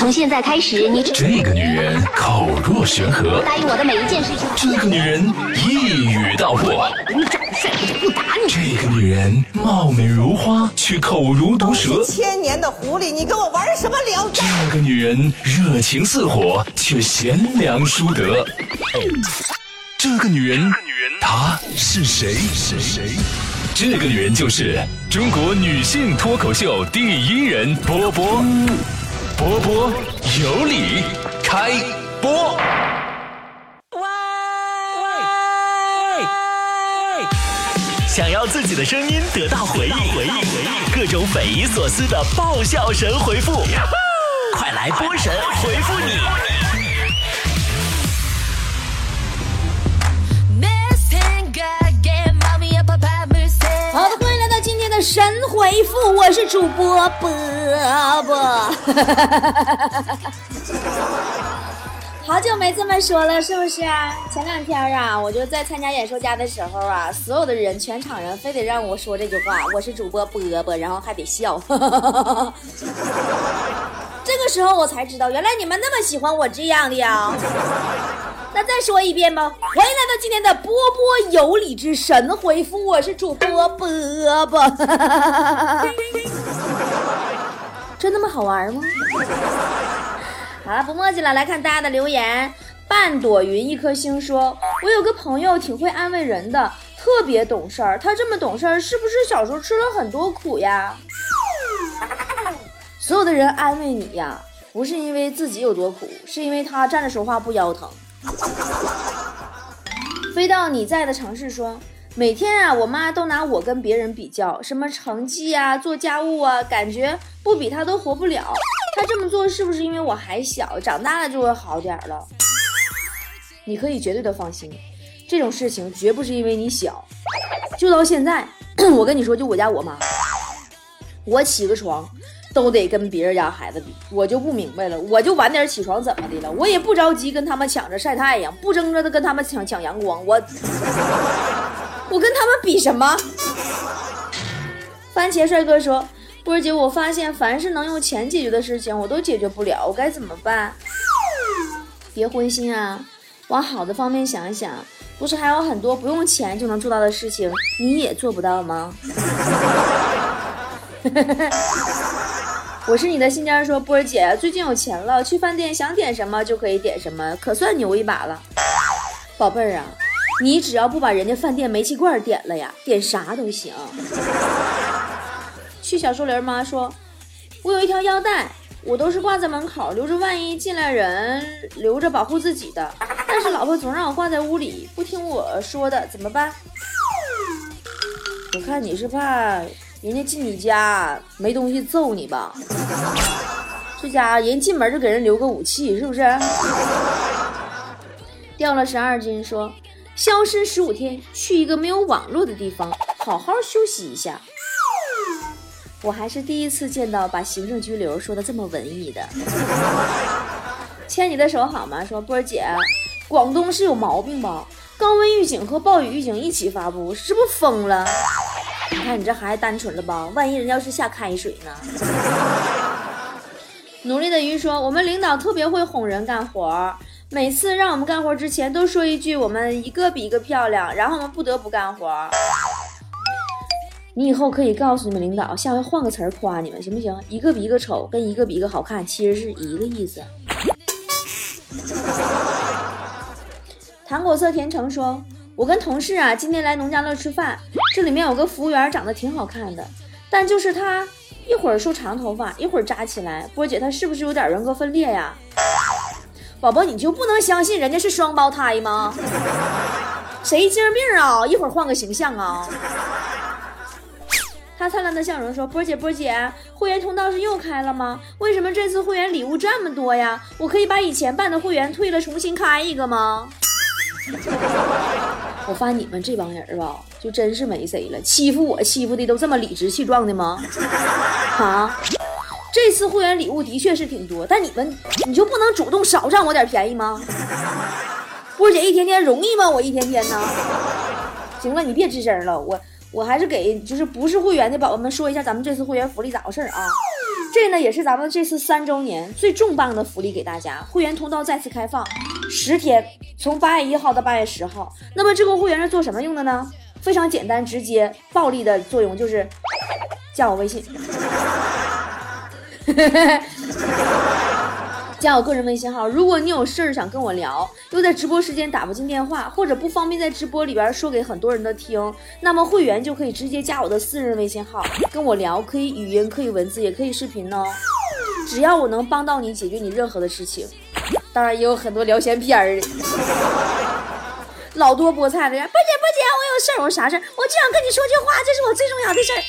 [0.00, 4.48] 从现在开始，你这个女人口若悬河，答应我的每一件事情。
[4.56, 8.50] 这个女人一语道破，你长得帅，我就不打你。
[8.50, 12.02] 这个女人貌美如花，却口如毒蛇。
[12.02, 14.42] 千年的狐狸，你跟我玩什么聊斋？
[14.70, 18.42] 这个女人热情似火，却贤良淑德。
[19.98, 20.72] 这个女人，
[21.20, 22.32] 她是谁？
[22.54, 23.10] 是谁？
[23.74, 24.80] 这个女人就是
[25.10, 28.42] 中国女性脱口秀第一人波波。
[29.40, 29.90] 波波
[30.38, 31.02] 有理，
[31.42, 31.70] 开
[32.20, 32.54] 播。
[33.92, 34.02] 喂
[36.18, 37.26] 喂！
[38.06, 43.64] 想要自己的声音得到回应，回应，回应，各种匪夷所思的爆笑神回复，
[44.52, 46.20] 快来波神回复你！
[56.30, 57.28] 我是主播波
[58.22, 58.36] 波。
[62.24, 64.14] 好久没这么说了，是不是啊？
[64.32, 71.60] 前两天啊，我就在参加演说家的时候啊，所有的人，全场人非得让我说这句话，我是主播波波，然后还得笑。
[74.22, 77.32] 这个时候我才知道，原来你们那么喜欢我这样的呀。
[78.52, 84.60] 那再说一遍吧，欢迎来到今天的波波有理之神回复，我是主播波波。
[88.00, 88.80] 真那么好玩吗？
[90.64, 92.50] 好了，不墨迹了，来看大家的留言。
[92.88, 97.98] 半朵云一颗星说：“我有个朋友挺会安慰人的，特别懂事儿。
[97.98, 100.96] 他这么懂事儿，是不是小时候吃了很多苦呀？”
[102.98, 104.40] 所有的人安慰你呀，
[104.72, 107.86] 不是因为自己有多苦，是因为他站着说话不腰疼。
[110.34, 111.78] 飞到你在的城市说，
[112.16, 118.52] 每天啊，我妈都拿我跟别人比较，什么成绩啊，做家务啊，感觉不比她都活不了。
[118.96, 122.26] 她这么做是不是因为我还小，长大了就会好点了？
[123.64, 124.70] 你可以绝对的放心，
[125.28, 127.04] 这种事情绝不是因为你小。
[127.78, 128.46] 就到现在，
[128.92, 129.96] 我跟你说，就我家我妈，
[131.24, 132.08] 我起个床。
[132.52, 136.50] 都得跟别人家孩子比，我就不明白了，我就晚点起床怎么的了？
[136.50, 140.36] 我也不着急跟他们抢着晒太阳，不争着的跟他们抢抢阳光，我
[142.10, 143.16] 我跟他们比什么？
[145.14, 146.06] 番茄帅哥说
[146.44, 150.74] ：“波儿姐，我发现凡是能用钱解决的事情，我都解决不了，我该怎么办？”
[152.12, 152.98] 别灰心啊，
[153.48, 154.70] 往好的方面想一想，
[155.18, 158.92] 不是还有很多不用钱就能做到的事情，你也做不到吗？
[162.86, 168.42] 我是你的新家说波儿姐，最近有钱了，去饭店想点什么就可以点什么，可算牛一把了。
[169.38, 169.84] 宝贝儿啊，
[170.40, 173.74] 你只要不把人家饭店煤气罐点了呀，点啥都行。
[175.82, 176.92] 去小树林妈说，
[177.62, 178.48] 我有一条腰带，
[178.82, 181.44] 我都是挂在门口，留着万一进来人，
[181.76, 182.90] 留着保护自己的。
[183.26, 186.52] 但是老婆总让我挂在屋里，不听我说的，怎么办？
[188.54, 189.60] 我看你是怕。
[190.02, 192.54] 人家进你家没东西揍你吧？
[194.00, 196.22] 这家人进门就给人留个武器，是不是？
[198.56, 199.70] 掉了十二斤，说
[200.20, 204.38] 消失十五天，去一个没有网络的地方，好好休息一下。
[206.02, 209.26] 我还是第一次见到把行政拘留说的这么文艺的。
[211.08, 212.04] 牵你的手好吗？
[212.04, 212.66] 说波儿姐，
[213.28, 214.66] 广东是有毛病吧？
[214.98, 218.06] 高温预警和暴雨预警一起发布，是不疯了？
[218.90, 220.26] 你看你这孩子单纯了吧？
[220.34, 221.74] 万一人要是下开水呢？
[224.04, 226.94] 努力的鱼说：“我们领导特别会哄人干活，
[227.32, 232.28] 每次让我们干活之前都说一句‘我们一个比一个漂亮’，然后我们不得不干活。
[234.14, 237.16] 你以后可以告诉你们领导，下回换个词儿夸你们行不行？
[237.28, 240.20] 一个比一个丑跟一个比一个好看其实是一个意思。”
[244.04, 245.22] 糖果色甜橙说。
[245.56, 247.58] 我跟同事啊，今天来农家乐吃饭，
[247.94, 249.86] 这里面有个服务员长得挺好看的，
[250.30, 251.06] 但就是他
[251.46, 253.46] 一会儿梳长头发，一会儿扎起来。
[253.54, 255.34] 波姐，他是不是有点人格分裂呀？
[256.60, 259.14] 宝宝，你就不能相信人家是双胞胎吗？
[260.44, 261.46] 谁精病啊？
[261.46, 262.68] 一会儿换个形象啊？
[264.78, 268.20] 他灿烂的笑容说：“波姐，波姐，会员通道是又开了吗？
[268.38, 270.42] 为什么这次会员礼物这么多呀？
[270.58, 273.48] 我可以把以前办的会员退了，重新开一个吗？”
[275.66, 278.20] 我发现你们这帮人吧，就真是没谁了。
[278.20, 280.62] 欺负我，欺负的都这么理直气壮的吗？
[281.58, 281.98] 啊！
[282.72, 284.96] 这次会员礼物的确是挺多，但你们
[285.26, 287.20] 你就不能主动少占我点便宜吗？
[288.56, 289.68] 波姐一天天容易吗？
[289.68, 290.40] 我一天天呢。
[291.60, 292.80] 行了，你别吱声了，我
[293.10, 296.86] 我还是给就是不是会员的宝宝们说一下咱们这次会员福利咋回事啊？
[297.52, 302.06] 这呢也是咱们这次三周年最重磅的福利给大家，会员通道再次开放
[302.48, 303.04] 十天，
[303.36, 304.92] 从八月一号到八月十号。
[305.16, 306.70] 那么这个会员是做什么用的呢？
[307.02, 309.48] 非常简单直接，暴力的作用就是
[310.34, 310.84] 加我微信。
[315.20, 324.82] 加我个人微信号，如果你有事儿想跟我聊，又在直播时间打不进电话，或者不方便在直播里边说给很多人的听，那么会员就可以直接加我的私人微信号
[325.12, 327.62] 跟我聊，可以语音，可以文字，也可以视频哦。
[328.48, 330.66] 只要我能帮到你解决你任何的事情，
[331.34, 332.88] 当然也有很多聊闲篇儿的，
[334.76, 337.22] 老多菠菜的人，波姐不姐，我有事儿，我啥事儿？
[337.36, 339.40] 我就想跟你说句话，这是我最重要的事儿。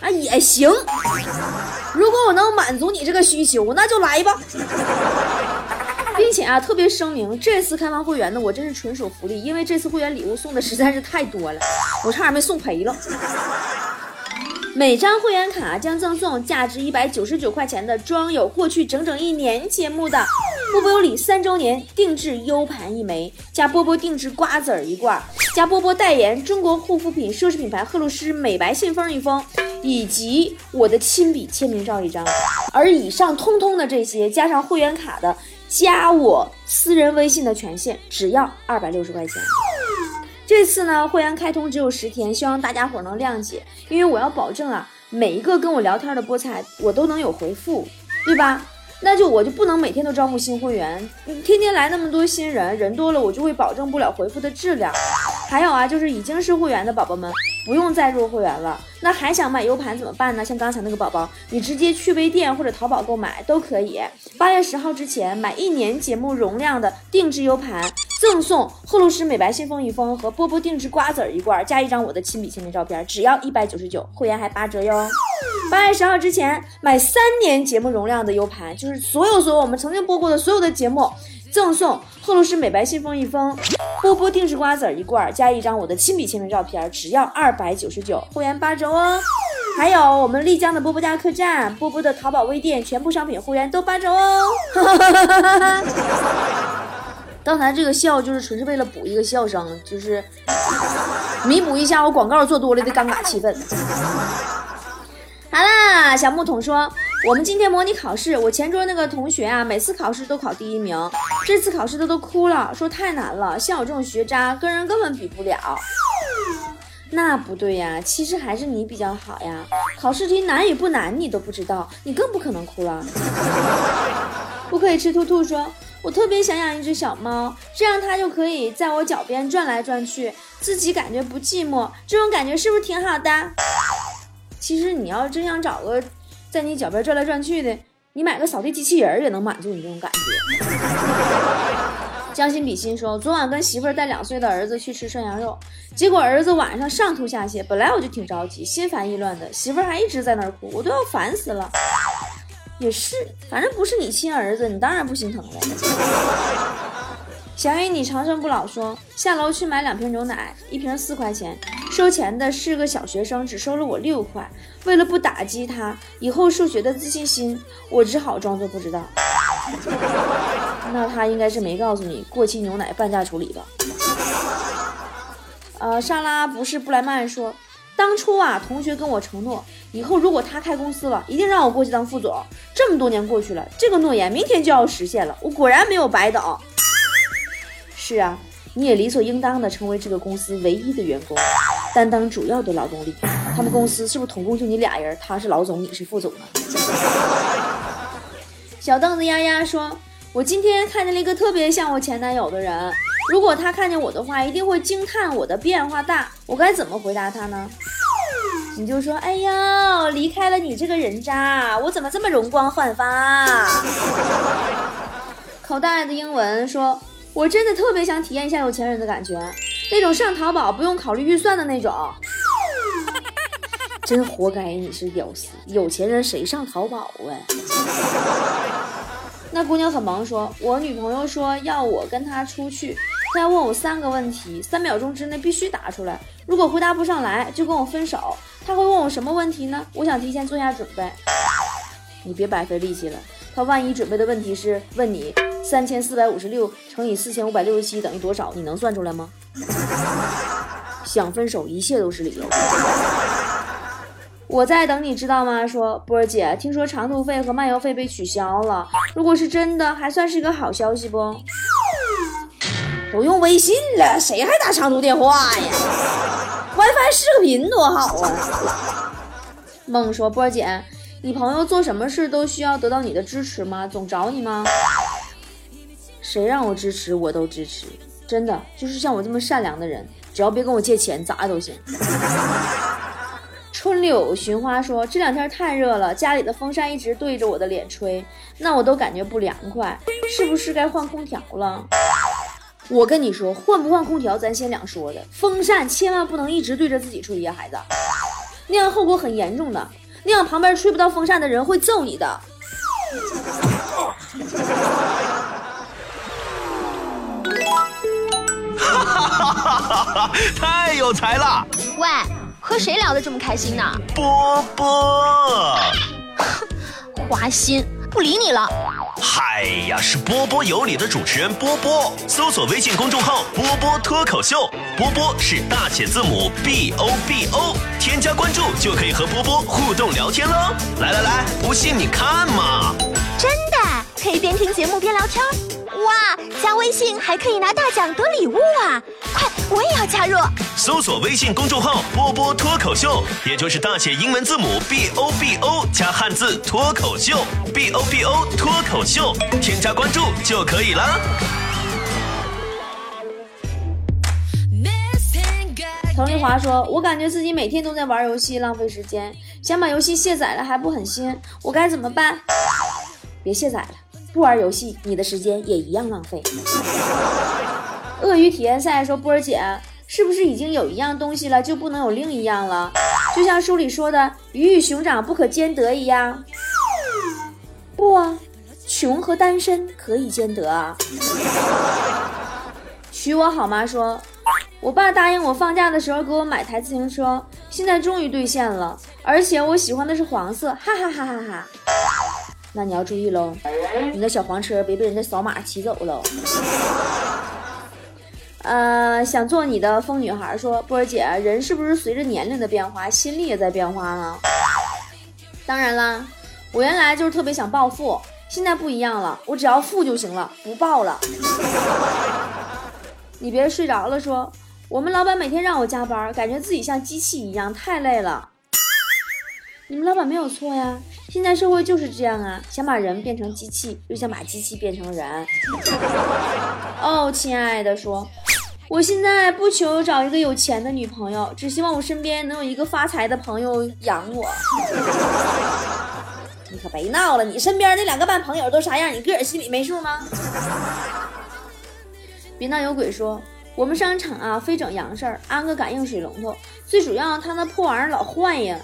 [0.00, 0.70] 啊，也行。
[1.94, 4.38] 如果我能满足你这个需求，那就来吧。
[6.16, 11.60] 并且啊，特别声明，这次开放会员呢，我真是纯属福利，因为这次会员礼物送的实在是太多了，
[12.04, 12.94] 我差点没送赔了。
[14.74, 20.24] 每张会员卡将赠送价值一百九十九块钱的装有过去整整一年节目的
[20.72, 25.20] 波波有礼三周年定制 U 盘一枚，加波波定制瓜子儿一罐，
[25.54, 29.44] 加波波代言中国护肤品奢侈品牌赫露诗美白信封一封。
[29.82, 32.26] 以及我的亲笔签名照一张，
[32.72, 35.36] 而以上通通的这些加上会员卡的
[35.68, 39.34] 加我私人微信的权限，只要二百六十块钱。
[40.46, 47.86] 这次呢，会员开通只有十天，希望大家伙能谅解，因为我要保证啊，每一个跟我聊天的菠菜我都能有回复，
[48.24, 48.64] 对吧？
[49.00, 51.08] 那就我就不能每天都招募新会员，
[51.44, 54.92] 天天来那么多新人，人多了我就会保证不了回复的质量。
[55.48, 57.32] 还有啊，就是已经是会员的宝宝们。
[57.66, 60.42] 不用再入会员了，那还想买 U 盘怎么办呢？
[60.42, 64.00] 像刚才那个宝宝，你直接去微店或者淘宝购买都可以。
[64.38, 67.82] 八月十号之前买一年节目容量的定制 U 盘，
[68.22, 75.06] 赠送赫露诗美白信封一封和波波定制瓜子儿一罐，加一张我的亲笔签名照片，只要一百九十九，会员还八折哟。
[75.70, 81.10] 八月十号之前买三年节目容量的 U 盘，就是所有所有我们曾经播过的所有的节目。
[81.58, 83.58] 赠送赫露诗美白信封一封，
[84.00, 89.18] 波波定制瓜子儿一罐，加一张我的亲笔签名照片，只要二百九十九，会员八折哦。
[89.76, 94.40] 还有我们丽江的波波家客栈，波波的淘宝微店，全部商品会员都八折哦。
[97.42, 100.22] 刚才这个笑就是纯是为了补一个笑声，就是
[101.44, 103.52] 弥补一下我广告做多了的尴尬气氛。
[105.50, 106.88] 好啦，小木桶说。
[107.26, 110.96] 我们今天模拟考试，我前桌那个同学啊，每次考试都考第一名，
[111.44, 115.58] 这次考试他都哭了，说太难了，像我这种学渣跟人根本比不了。
[117.10, 119.64] 那不对呀，其实还是你比较好呀，
[119.98, 123.04] 考试题难与不难你都不知道，你更不可能哭了。
[124.70, 125.66] 不可以吃兔兔说，
[126.02, 133.30] 我特别想养一只小猫，这样它就可以在我脚边转来转去，自己感觉不寂寞，这种感觉是不是挺好的？
[134.60, 136.00] 其实你要真想找个。
[136.50, 137.78] 在你脚边转来转去的，
[138.14, 140.18] 你买个扫地机器人也能满足你这种感觉。
[142.32, 145.58] 将心比心说，昨晚跟媳妇儿带两岁的儿子去吃涮羊肉，
[145.96, 151.68] 结果儿子晚上上吐下泻，本来我就挺着急，心烦意乱的，媳妇儿还一直在那儿哭，我都要烦死了。
[152.78, 153.16] 也是，
[153.50, 155.52] 反正不是你亲儿子，你当然不心疼了。
[157.58, 161.58] 小雨，你长生不老说下楼去买两瓶牛奶，一瓶四块钱，
[161.90, 164.48] 收钱的是个小学生，只收了我六块。
[164.84, 167.60] 为了不打击他以后数学的自信心，
[167.90, 169.02] 我只好装作不知道。
[170.94, 173.62] 那他应该是没告诉你过期牛奶半价处理吧？
[175.80, 177.52] 呃，莎拉不是布莱曼说，
[177.96, 182.40] 当初啊，同学跟我承诺，以后如果他开公司了，一定让我过去当副总。
[182.72, 186.56] 这么多年过去了，这个诺言明天就要实现了，我果然没有白等。
[188.08, 188.38] 是啊，
[188.72, 191.36] 你也理所应当的成为这个公司唯一的员工，
[191.94, 193.14] 担当主要的劳动力。
[193.54, 195.14] 他们公司是不是统共就你俩人？
[195.20, 196.48] 他是老总，你是副总啊？
[198.80, 199.94] 小凳子丫丫说
[200.32, 202.90] ：“我今天看见了一个特别像我前男友的人，
[203.30, 206.30] 如果他看见我的话，一定会惊叹我的变化大。
[206.46, 207.68] 我该怎么回答他呢？”
[208.78, 213.68] 你就说：“哎呦，离开了你这个人渣，我怎么这么容光焕发？”
[215.60, 216.98] 口袋的英文说。
[217.38, 219.38] 我真的特别想体验一下有钱人的感觉，
[219.92, 221.94] 那种上淘宝不用考虑预算的那种。
[224.02, 227.38] 真活该你是屌丝，有钱人谁上淘宝啊？
[229.52, 232.98] 那姑娘很忙，说我女朋友说要我跟她出去，
[233.32, 238.36] 她要问我三个问题，三秒钟之内必须答出来，如果回答不上来就跟我分手。
[238.66, 239.86] 她会问我什么问题呢？
[239.94, 241.08] 我想提前做下准备。
[242.24, 243.18] 你别白费力气了，
[243.58, 245.34] 他万一准备的问题是问你。
[245.64, 248.52] 三千四百五十六乘以四千五百六十七等于多少？
[248.54, 249.28] 你能算出来吗？
[251.04, 252.44] 想分手，一切都是理由。
[254.46, 255.66] 我在等你知道吗？
[255.66, 261.34] 说波儿姐，听说长途费和漫游费被取消了，如果是真的，还算是个好消息不？
[263.12, 265.72] 都用微信了，谁还打长途电话呀
[266.76, 269.12] ？WiFi 视频多好啊！
[269.86, 270.84] 梦说波儿姐，
[271.20, 273.88] 你朋友做什么事都需要得到你的支持吗？
[273.88, 274.64] 总找你吗？
[276.20, 277.86] 谁让我支持我都支持，
[278.26, 281.74] 真的就是像我这么善良的人，只要别跟我借钱，咋都行。
[283.72, 288.24] 春柳寻花说：“这两天太热了，家里的风扇一直对着我的脸吹，
[288.58, 289.98] 那我都感觉不凉快，
[290.36, 291.84] 是不是该换空调了？”
[292.88, 297.76] 我跟你说，换不换空调咱先两说的，风扇千万不能一直对着自己吹呀，孩子，
[298.68, 299.88] 那样后果很严重的，
[300.24, 302.40] 那样旁边吹不到风扇的人会揍你的。
[308.76, 310.30] 哈哈哈哈！
[310.56, 311.66] 太有才了！
[311.98, 312.08] 喂，
[312.60, 313.82] 和谁聊得这么开心呢？
[314.14, 315.76] 波波，
[317.28, 318.68] 花心，不理你了。
[319.20, 322.12] 嗨呀，是波波有理的主持人波波。
[322.26, 330.74] 搜索微信公众号“波波脱口秀”，波波是大写字母 B O B O，添加关注就可以和波波互动聊天喽。
[331.00, 332.94] 来来来，不信你看嘛！
[333.38, 333.78] 真的
[334.20, 335.67] 可以边听节目边聊天。
[336.04, 339.02] 哇，加微信还可以拿大奖得礼物啊！
[339.34, 340.38] 快，我也要加入。
[340.76, 351.20] 搜索微信公众号“波波脱口秀”，也就是大写英文字母 B O B O 加汉字脱口秀，B O B O 脱口秀，添加关注就可以了。
[356.14, 362.40] 滕丽华说：“我感觉自己每天都在玩游戏，浪费时间，想把游戏卸载了还不狠心，我该怎么办？
[363.42, 363.88] 别卸载了。”
[364.32, 366.42] 不玩游戏，你的时间也一样浪费。
[368.20, 369.60] 鳄鱼体验赛说：“波儿姐，
[370.06, 372.92] 是不是已经有一样东西了，就不能有另一样了？
[373.34, 376.44] 就像书里说的‘鱼与熊掌不可兼得’一样。”
[377.96, 378.38] 不啊，
[378.86, 380.96] 穷和单身可以兼得啊。
[383.10, 383.86] 娶我好吗？
[383.86, 384.20] 说，
[384.80, 391.66] 我爸答应我放假的时候给我买台自行车，现在终于兑现了，而且我喜欢的是黄色，哈哈哈哈哈。
[392.72, 393.52] 那你要注意喽，
[394.12, 396.22] 你的小黄车别被人家扫码骑走了。
[398.62, 404.36] 呃，想做你的疯女孩，说波儿姐，人是不是随着年龄的变化，心力也在变化呢？
[405.64, 406.26] 当然啦，
[406.72, 411.18] 我原来就是特别想暴富，现在不一样了，我只要富就行了，不暴了。
[413.38, 414.52] 你别睡着了，说
[414.88, 418.50] 我们老板每天让我加班，感觉自己像机器一样，太累了。
[419.90, 420.98] 你们老板没有错呀。
[421.30, 425.46] 现在社会就是这样啊，想把人变成机器，又想把机器变成人。
[427.00, 428.28] 哦，亲爱的，说，
[428.88, 434.46] 我现在不求找一个有钱的女朋友，只希望我身边能有一个发财的朋友养我。
[436.70, 439.10] 你可别闹了，你身边那两个半朋友都啥样？
[439.10, 440.20] 你个儿心里没数吗？
[442.58, 443.40] 别闹有鬼，说
[443.74, 446.54] 我们商场啊，非整洋事儿，安个感应水龙头，
[446.84, 448.78] 最主要他那破玩意儿老坏呀。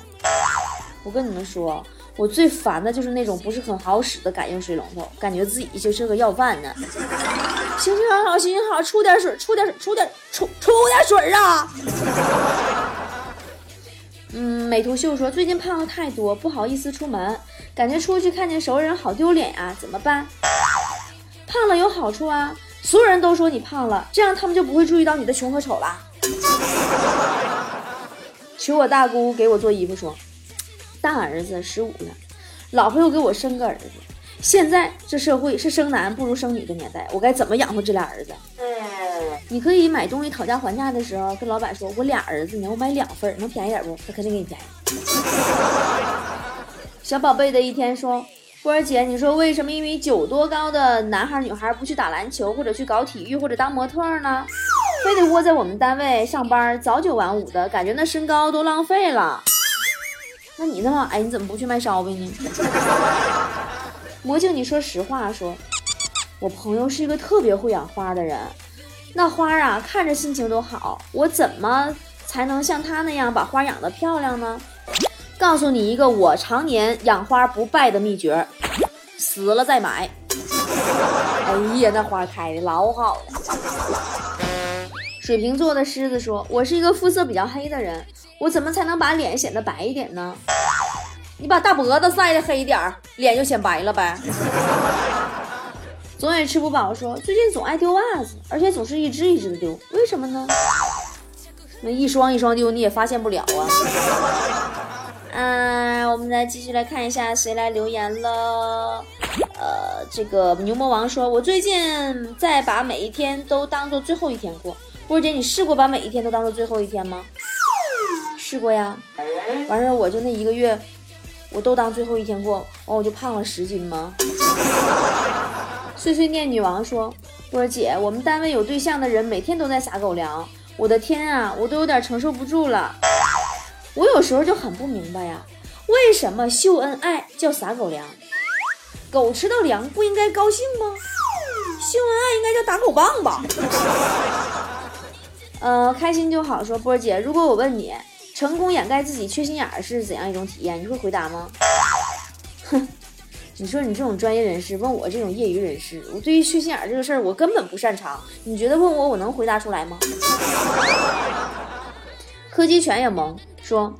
[1.04, 1.84] 我跟你们说。
[2.16, 6.72] 我最烦的就是那种不是很好使的感应水龙头，感觉自己就是个要饭的。
[7.76, 11.68] 行行好，好行行好，出点水，出点水，出点出出点水啊！
[14.32, 17.36] 嗯，美图秀说最近胖了太多，不好意思出门，
[17.74, 20.24] 感觉出去看见熟人好丢脸呀，怎么办？
[21.48, 25.98] 胖了有好处啊，所有人都说你胖了，这样他们就不会注意到你的穷和丑了。
[28.56, 30.14] 求我大姑给我做衣服说。
[31.04, 32.06] 大儿子十五了，
[32.70, 33.84] 老婆又给我生个儿子。
[34.40, 38.32] 现在这社会是生男不如生女的年代，我该怎么养活这俩儿子？
[39.50, 44.64] 你可以买东西讨价还价的时候跟老板说：“我俩儿子呢，我买两份，能便宜点不？”他肯定给你便宜。
[47.02, 48.24] 小宝贝的一天说
[48.64, 54.46] ：“波儿姐，你说为什么一米九多高的男孩女孩不去打篮球，或者去搞体育，或者当模特呢？
[55.04, 59.42] 非得窝在我们单位上班，早九晚五的，感觉那身高都浪费了。”
[60.56, 62.32] 那你那么矮，你怎么不去卖烧饼呢？
[64.22, 65.54] 魔镜，你说实话，说，
[66.38, 68.38] 我朋友是一个特别会养花的人，
[69.14, 71.00] 那花啊看着心情都好。
[71.12, 71.94] 我怎么
[72.26, 74.60] 才能像他那样把花养得漂亮呢？
[75.36, 78.46] 告诉你一个我常年养花不败的秘诀：
[79.18, 80.08] 死了再买。
[81.46, 84.33] 哎呀，那花开的老好了。
[85.24, 88.04] 水瓶座的狮子说：“我是一个肤色比较黑的人。”
[88.38, 90.36] 我怎么才能把脸显得白一点呢？
[91.38, 94.18] 你把大脖子晒的黑点儿，脸就显白了呗。
[96.18, 100.46] 总也吃不饱，说最近总爱丢袜子，而且总是一只一只的丢，为什么呢？
[101.80, 103.66] 那一双一双丢你也发现不了啊。
[105.32, 109.02] 嗯，我们再继续来看一下谁来留言了。
[109.58, 114.76] 呃，这个牛魔王说：“我最近在把每一天都当做最后一天过。”
[115.06, 117.22] 波姐，你试过把每一天都当做最后一天吗？
[118.38, 118.96] 试过呀。
[119.68, 120.78] 完事儿我就那一个月，
[121.50, 124.14] 我都当最后一天过，完我就胖了十斤吗？
[125.96, 127.12] 碎碎念女王说
[127.50, 130.46] ：“波姐，我们单位有对象的人每天都在撒狗粮，
[130.76, 132.94] 我的天啊，我都有点承受不住了。
[133.94, 135.40] 我有时候就很不明白呀，
[135.86, 138.06] 为什么秀恩爱叫撒狗粮？
[139.10, 140.86] 狗吃到粮不应该高兴吗？
[141.80, 143.42] 秀恩爱应该叫打狗棒吧？
[145.60, 146.62] 呃，开心就好。
[146.62, 147.94] 说波儿姐，如果我问你，
[148.34, 150.80] 成功掩盖自己缺心眼儿是怎样一种体验？
[150.80, 151.48] 你会回答吗？
[152.64, 152.88] 哼。”
[153.56, 158.20] 你说你这种专业人士问我这种业余人士，我对于缺心眼儿这个事儿我根本不擅长。
[158.42, 159.96] 你觉得问我我能回答出来吗？
[162.50, 163.94] 柯基犬也懵，说：“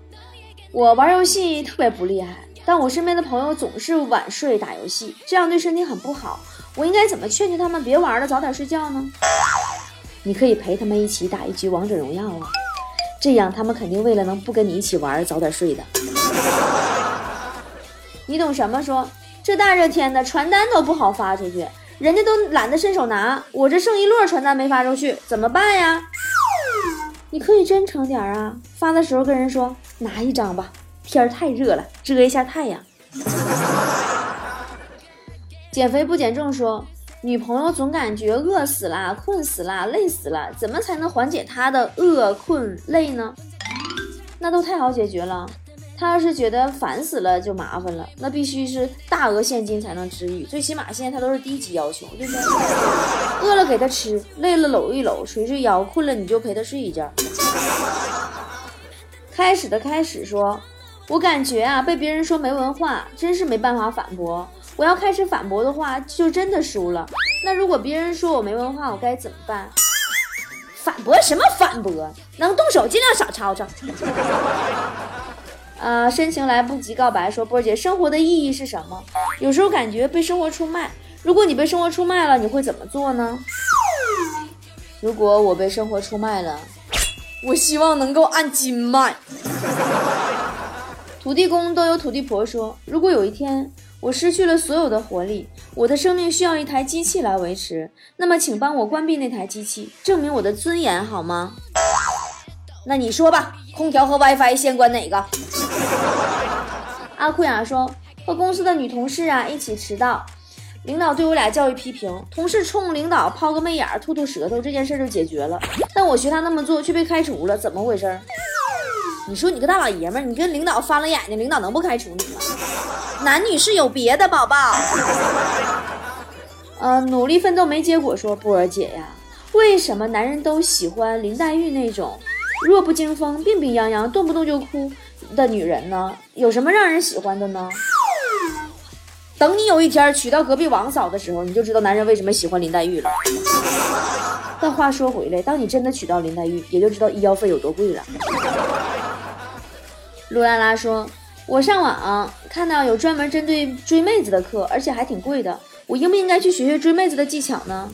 [0.74, 2.34] 我玩游戏特别不厉害，
[2.64, 6.40] 但我身边的朋友总是晚睡打游戏，这样对身体很不好。
[6.74, 9.04] 我应该怎么劝劝他们别玩了，早点睡觉呢？”
[10.24, 12.48] 你可以陪他们一起打一局王者荣耀啊，
[13.20, 15.82] 这样他们肯定为了能不跟你一起玩早点睡的。
[18.26, 18.82] 你懂什么？
[18.82, 19.08] 说。
[19.42, 21.66] 这大热天的，传单都不好发出去，
[21.98, 26.00] 人家都懒得伸手拿，我这剩一摞传单没发出去，怎么办呀？
[27.28, 32.80] 你可以真诚点啊，发的时候跟人说拿一张吧，天太热了，遮一下太阳。
[35.70, 36.82] 减肥不减重说，
[37.24, 43.34] 女朋友总感觉饿死啦、困死啦、累死了，怎么才能缓解她的饿、困、累呢？
[44.38, 45.46] 那都太好解决了。
[45.96, 50.44] 他要是觉得烦死了就麻烦了，那必须是大额现金才能治愈。
[50.44, 52.42] 最起码现在他都是低级要求，对不对？
[53.40, 57.10] 饿了给他吃，累了搂一搂，捶捶腰，困了你就陪他睡一觉。
[59.32, 60.60] 开始的开始说，
[61.08, 64.46] 我感觉啊，被别人说没文化，真是没办法反驳。
[64.76, 67.06] 我要开始反驳的话，就真的输了。
[67.44, 69.70] 那如果别人说我没文化，我该怎么办？
[70.74, 72.12] 反驳什么反驳？
[72.38, 73.66] 能动手尽量少吵吵。
[75.80, 79.02] 啊， 深情来不及告白，说波姐，生活的意义是什么？
[79.38, 80.90] 有时候感觉被生活出卖。
[81.22, 83.38] 如果你被生活出卖了，你会怎么做呢？
[85.00, 86.58] 如果我被生活出卖了，
[87.46, 89.14] 我希望能够按斤卖。
[91.22, 93.70] 土地公都有土地婆说，如果有一天
[94.04, 101.54] 我失去了所有的活力，我的生命需要一台机器来维持，那么请帮我关闭那台机器，证明我的尊严好吗？
[102.86, 105.24] 那你说吧，空调和 WiFi 先关哪个？
[107.16, 107.90] 阿库雅说
[108.26, 110.26] ：“和公司的女同事啊一起迟到，
[110.82, 115.58] 领导对我俩教育批评，同事冲领导抛个媚眼，吐吐舌头，这件事就解决了。
[115.94, 118.20] 但我学他那么做却被开除了，怎么回事？
[119.26, 122.40] 你说你个大老爷们儿，你跟领导翻了眼睛，领导能不开除你吗？
[123.22, 124.56] 男女是有别的，宝宝。
[126.80, 129.08] 呃，努力奋斗没结果，说波儿姐呀，
[129.52, 132.18] 为什么男人都喜欢林黛玉那种
[132.62, 134.90] 弱不禁风、病病殃殃、动不动就哭？”
[135.34, 137.68] 的女人呢，有什么让人喜欢的呢？
[139.38, 143.10] 等你有一天娶到隔壁王嫂的时候，你就知道男人为什么喜欢林黛玉了。
[144.60, 148.02] 但话说回来，当你真的娶到林黛玉，也就知道医药费有多贵了。
[150.28, 151.06] 陆拉拉说
[151.46, 157.88] ：“我上网看到有专门针对追妹子的课，而且还挺贵的，我应不应该去学学追妹子的技巧呢？”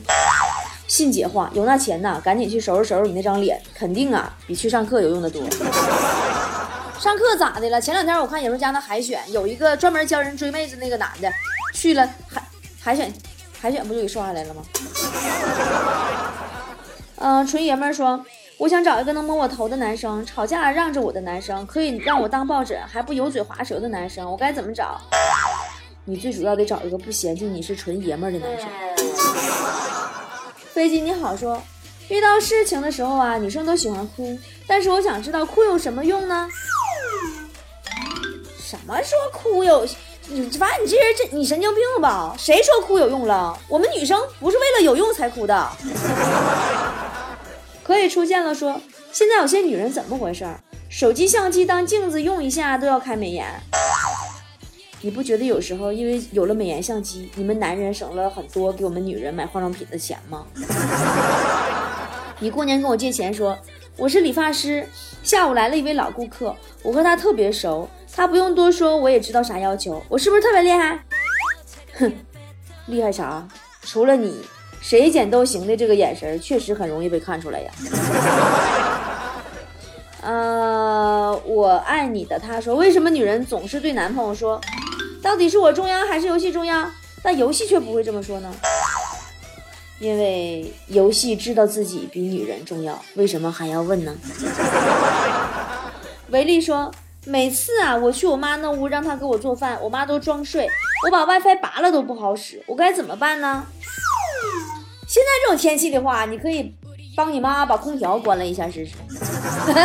[0.87, 5.41] 信姐话，有那钱呐，赶紧去收拾收拾你那张脸，肯定啊比去上课有用的多。
[6.99, 7.79] 上课咋的了？
[7.79, 11.31] 前两天我看野兽家那海选，有一个专门教人追妹子那个男的，
[11.73, 12.43] 去了海
[12.81, 13.11] 海选，
[13.59, 14.61] 海选不就给刷下来了吗？
[17.17, 18.25] 嗯，纯爷们儿说，
[18.61, 25.01] 我想找一个能摸我头的男生，吵架让着我的男生，可以让我当抱枕，还不油嘴滑舌的男生，我该怎么找？
[26.05, 28.69] 你最主要得找一个不嫌弃你是纯爷们儿的男生。
[30.71, 31.59] 飞机你好说，
[32.07, 36.47] 遇到事情的时候啊，女生都喜欢哭，但是我想知道哭有什么用呢？
[38.59, 39.83] 什么说哭有？
[40.27, 42.35] 你反正你这人这你神经病吧？
[42.37, 43.57] 谁说哭有用了？
[43.67, 45.67] 我们女生不是为了有用才哭的。
[47.91, 48.79] 可以出现了，说
[49.11, 50.59] 现在有些女人怎么回事儿？
[50.89, 53.45] 手机相机当镜子用一下都要开美颜。
[55.01, 60.45] 你不觉得有时候因为有了美颜相机，你们男人省了很多给我们女人买化妆品的钱吗？
[62.39, 63.57] 你过年跟我借钱，说
[63.97, 64.87] 我是理发师，
[65.23, 67.89] 下午来了一位老顾客，我和他特别熟。
[68.13, 70.03] 他不用多说，我也知道啥要求。
[70.09, 70.99] 我是不是特别厉害？
[71.97, 72.13] 哼，
[72.87, 73.47] 厉害啥？
[73.83, 74.43] 除了你，
[74.81, 77.71] 谁剪都行的这个眼神，确实很容易被看出来呀。
[80.21, 84.59] 呃，我爱你的他说，为什么女人总是对男朋友说，
[85.21, 86.87] 到底是我重要还是游戏重要？
[87.23, 88.53] 但游戏却不会这么说呢？
[89.99, 94.15] 因为游戏知道自己比女人重要，为什么还要问呢？
[96.29, 96.91] 维利说，
[97.25, 100.67] 每次啊，我去我妈那屋让她给我做饭，我妈都装睡，
[101.05, 103.63] 我把 WiFi 拔了都不好使，我该怎么办呢？
[105.11, 106.73] 现在这种天气的话，你可以
[107.17, 108.93] 帮你妈把空调关了一下试试。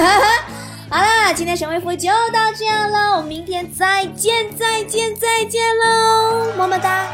[0.89, 7.09] 好了，今天神回复就到这样了，我们明天再见，再见，再见喽，么么哒。